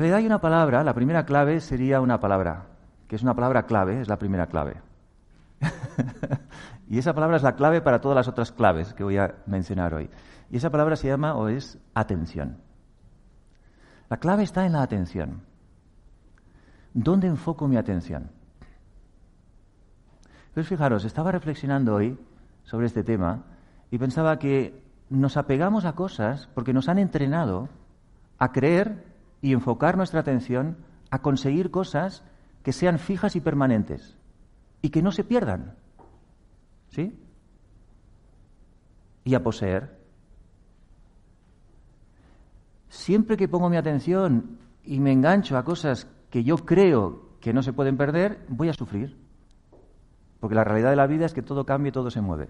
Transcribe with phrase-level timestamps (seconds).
[0.00, 2.66] primera palabra, la primera clave sería una palabra,
[3.08, 4.80] que es una palabra clave, es la primera clave.
[6.88, 9.94] y esa palabra es la clave para todas las otras claves que voy a mencionar
[9.94, 10.10] hoy.
[10.50, 12.58] Y esa palabra se llama o es atención.
[14.08, 15.42] La clave está en la atención.
[16.94, 18.30] ¿Dónde enfoco mi atención?
[20.54, 22.18] Pues fijaros, estaba reflexionando hoy
[22.64, 23.44] sobre este tema
[23.90, 27.68] y pensaba que nos apegamos a cosas porque nos han entrenado
[28.38, 29.04] a creer
[29.40, 30.76] y enfocar nuestra atención
[31.10, 32.24] a conseguir cosas
[32.62, 34.16] que sean fijas y permanentes
[34.82, 35.74] y que no se pierdan.
[36.88, 37.18] ¿Sí?
[39.24, 39.98] Y a poseer.
[42.88, 47.62] Siempre que pongo mi atención y me engancho a cosas que yo creo que no
[47.62, 49.16] se pueden perder, voy a sufrir.
[50.40, 52.48] Porque la realidad de la vida es que todo cambia y todo se mueve.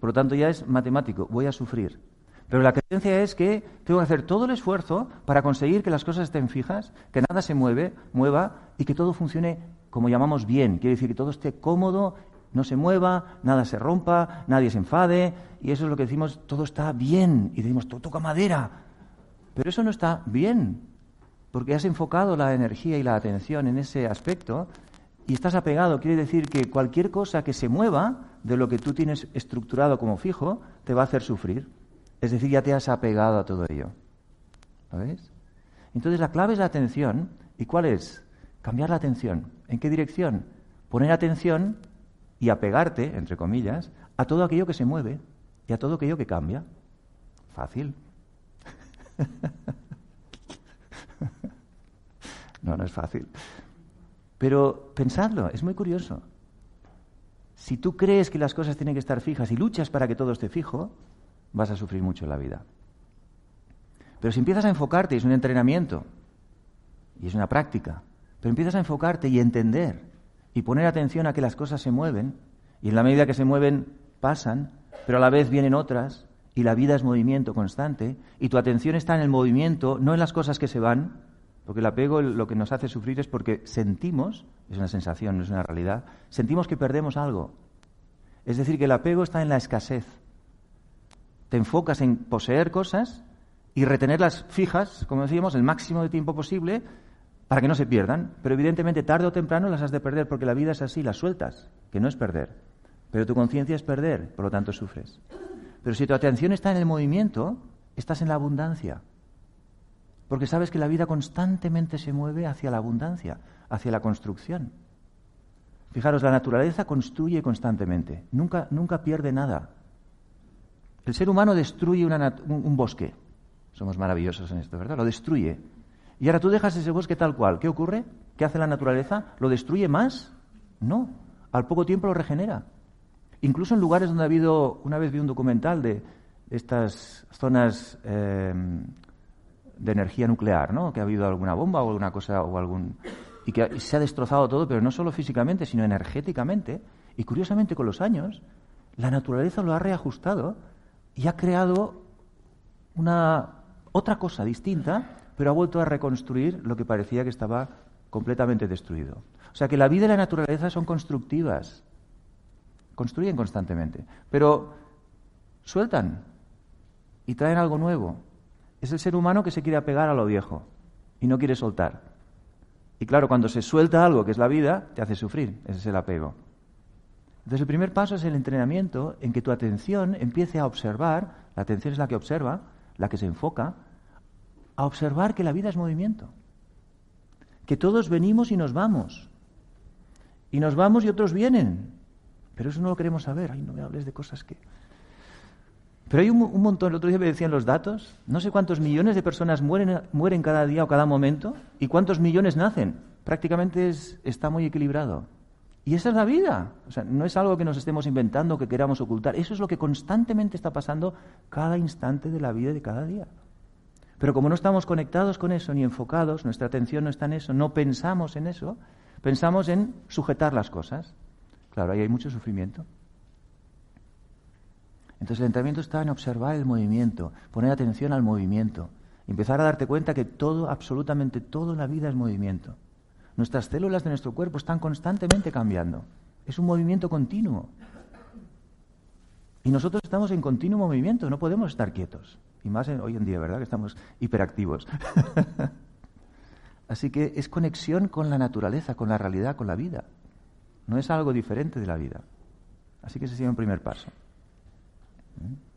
[0.00, 2.00] Por lo tanto, ya es matemático, voy a sufrir.
[2.50, 6.04] Pero la creencia es que tengo que hacer todo el esfuerzo para conseguir que las
[6.04, 10.78] cosas estén fijas, que nada se mueve, mueva y que todo funcione como llamamos bien.
[10.78, 12.16] Quiere decir que todo esté cómodo,
[12.52, 15.32] no se mueva, nada se rompa, nadie se enfade.
[15.62, 17.52] Y eso es lo que decimos, todo está bien.
[17.54, 18.68] Y decimos, todo toca madera.
[19.54, 20.80] Pero eso no está bien,
[21.52, 24.66] porque has enfocado la energía y la atención en ese aspecto
[25.28, 26.00] y estás apegado.
[26.00, 30.16] Quiere decir que cualquier cosa que se mueva de lo que tú tienes estructurado como
[30.16, 31.79] fijo te va a hacer sufrir.
[32.20, 33.90] Es decir, ya te has apegado a todo ello.
[34.92, 35.30] ¿Lo ves?
[35.94, 37.30] Entonces la clave es la atención.
[37.58, 38.22] ¿Y cuál es?
[38.62, 39.46] Cambiar la atención.
[39.68, 40.44] ¿En qué dirección?
[40.88, 41.78] Poner atención
[42.38, 45.18] y apegarte, entre comillas, a todo aquello que se mueve
[45.66, 46.64] y a todo aquello que cambia.
[47.54, 47.94] Fácil.
[52.62, 53.26] no, no es fácil.
[54.38, 56.22] Pero pensadlo, es muy curioso.
[57.54, 60.32] Si tú crees que las cosas tienen que estar fijas y luchas para que todo
[60.32, 60.90] esté fijo,
[61.52, 62.62] vas a sufrir mucho en la vida.
[64.20, 66.04] Pero si empiezas a enfocarte, es un entrenamiento,
[67.20, 68.02] y es una práctica,
[68.40, 70.02] pero empiezas a enfocarte y entender
[70.54, 72.34] y poner atención a que las cosas se mueven,
[72.82, 73.86] y en la medida que se mueven,
[74.20, 74.72] pasan,
[75.06, 78.94] pero a la vez vienen otras, y la vida es movimiento constante, y tu atención
[78.94, 81.22] está en el movimiento, no en las cosas que se van,
[81.64, 85.44] porque el apego lo que nos hace sufrir es porque sentimos, es una sensación, no
[85.44, 87.54] es una realidad, sentimos que perdemos algo.
[88.44, 90.04] Es decir, que el apego está en la escasez
[91.50, 93.22] te enfocas en poseer cosas
[93.74, 96.82] y retenerlas fijas, como decíamos, el máximo de tiempo posible
[97.48, 98.34] para que no se pierdan.
[98.42, 101.18] Pero evidentemente tarde o temprano las has de perder porque la vida es así, las
[101.18, 102.56] sueltas, que no es perder.
[103.10, 105.20] Pero tu conciencia es perder, por lo tanto sufres.
[105.82, 107.58] Pero si tu atención está en el movimiento,
[107.96, 109.02] estás en la abundancia.
[110.28, 114.72] Porque sabes que la vida constantemente se mueve hacia la abundancia, hacia la construcción.
[115.90, 119.70] Fijaros, la naturaleza construye constantemente, nunca, nunca pierde nada.
[121.04, 123.14] El ser humano destruye un, bosque.
[123.72, 124.96] Somos maravillosos en esto, ¿verdad?
[124.96, 125.58] Lo destruye.
[126.18, 127.58] Y ahora tú dejas ese bosque tal cual.
[127.58, 128.04] ¿Qué ocurre?
[128.36, 129.34] ¿Qué hace la naturaleza?
[129.38, 130.32] ¿Lo destruye más?
[130.80, 131.10] No.
[131.52, 132.64] Al poco tiempo lo regenera.
[133.40, 136.02] Incluso en lugares donde ha habido, una vez vi un documental de
[136.50, 138.52] estas zonas eh,
[139.78, 140.92] de energía nuclear, ¿no?
[140.92, 142.96] Que ha habido alguna bomba o alguna cosa o algún
[143.46, 146.82] y que se ha destrozado todo, pero no solo físicamente, sino energéticamente.
[147.16, 148.42] Y curiosamente con los años
[148.96, 150.56] la naturaleza lo ha reajustado
[151.20, 152.00] y ha creado
[152.94, 153.56] una
[153.92, 157.68] otra cosa distinta, pero ha vuelto a reconstruir lo que parecía que estaba
[158.08, 159.22] completamente destruido.
[159.52, 161.84] O sea que la vida y la naturaleza son constructivas,
[162.94, 164.72] construyen constantemente, pero
[165.62, 166.24] sueltan
[167.26, 168.16] y traen algo nuevo.
[168.80, 170.62] Es el ser humano que se quiere apegar a lo viejo
[171.20, 172.00] y no quiere soltar.
[172.98, 175.86] Y claro, cuando se suelta algo que es la vida, te hace sufrir, ese es
[175.86, 176.34] el apego.
[177.50, 181.62] Entonces el primer paso es el entrenamiento en que tu atención empiece a observar, la
[181.62, 182.60] atención es la que observa,
[182.96, 183.74] la que se enfoca,
[184.76, 186.28] a observar que la vida es movimiento,
[187.66, 189.28] que todos venimos y nos vamos,
[190.52, 191.90] y nos vamos y otros vienen,
[192.54, 194.56] pero eso no lo queremos saber, ay, no me hables de cosas que...
[196.08, 199.16] Pero hay un, montón, el otro día me decían los datos, no sé cuántos millones
[199.16, 203.00] de personas mueren, mueren cada día o cada momento y cuántos millones nacen.
[203.24, 205.26] Prácticamente es, está muy equilibrado.
[205.84, 206.72] Y esa es la vida.
[206.86, 209.36] O sea, no es algo que nos estemos inventando, que queramos ocultar.
[209.36, 211.14] Eso es lo que constantemente está pasando
[211.48, 213.26] cada instante de la vida de cada día.
[214.18, 217.54] Pero como no estamos conectados con eso ni enfocados, nuestra atención no está en eso,
[217.54, 218.76] no pensamos en eso,
[219.22, 221.14] pensamos en sujetar las cosas.
[221.70, 222.84] Claro, ahí hay mucho sufrimiento.
[225.20, 228.90] Entonces el entrenamiento está en observar el movimiento, poner atención al movimiento,
[229.26, 232.76] empezar a darte cuenta que todo, absolutamente todo en la vida es movimiento.
[233.40, 236.04] Nuestras células de nuestro cuerpo están constantemente cambiando.
[236.44, 237.70] Es un movimiento continuo.
[239.64, 242.38] Y nosotros estamos en continuo movimiento, no podemos estar quietos.
[242.64, 243.56] Y más hoy en día, ¿verdad?
[243.56, 244.86] Que estamos hiperactivos.
[246.88, 250.04] Así que es conexión con la naturaleza, con la realidad, con la vida.
[250.86, 252.20] No es algo diferente de la vida.
[253.00, 254.10] Así que ese sería un primer paso.
[255.40, 255.69] ¿Mm?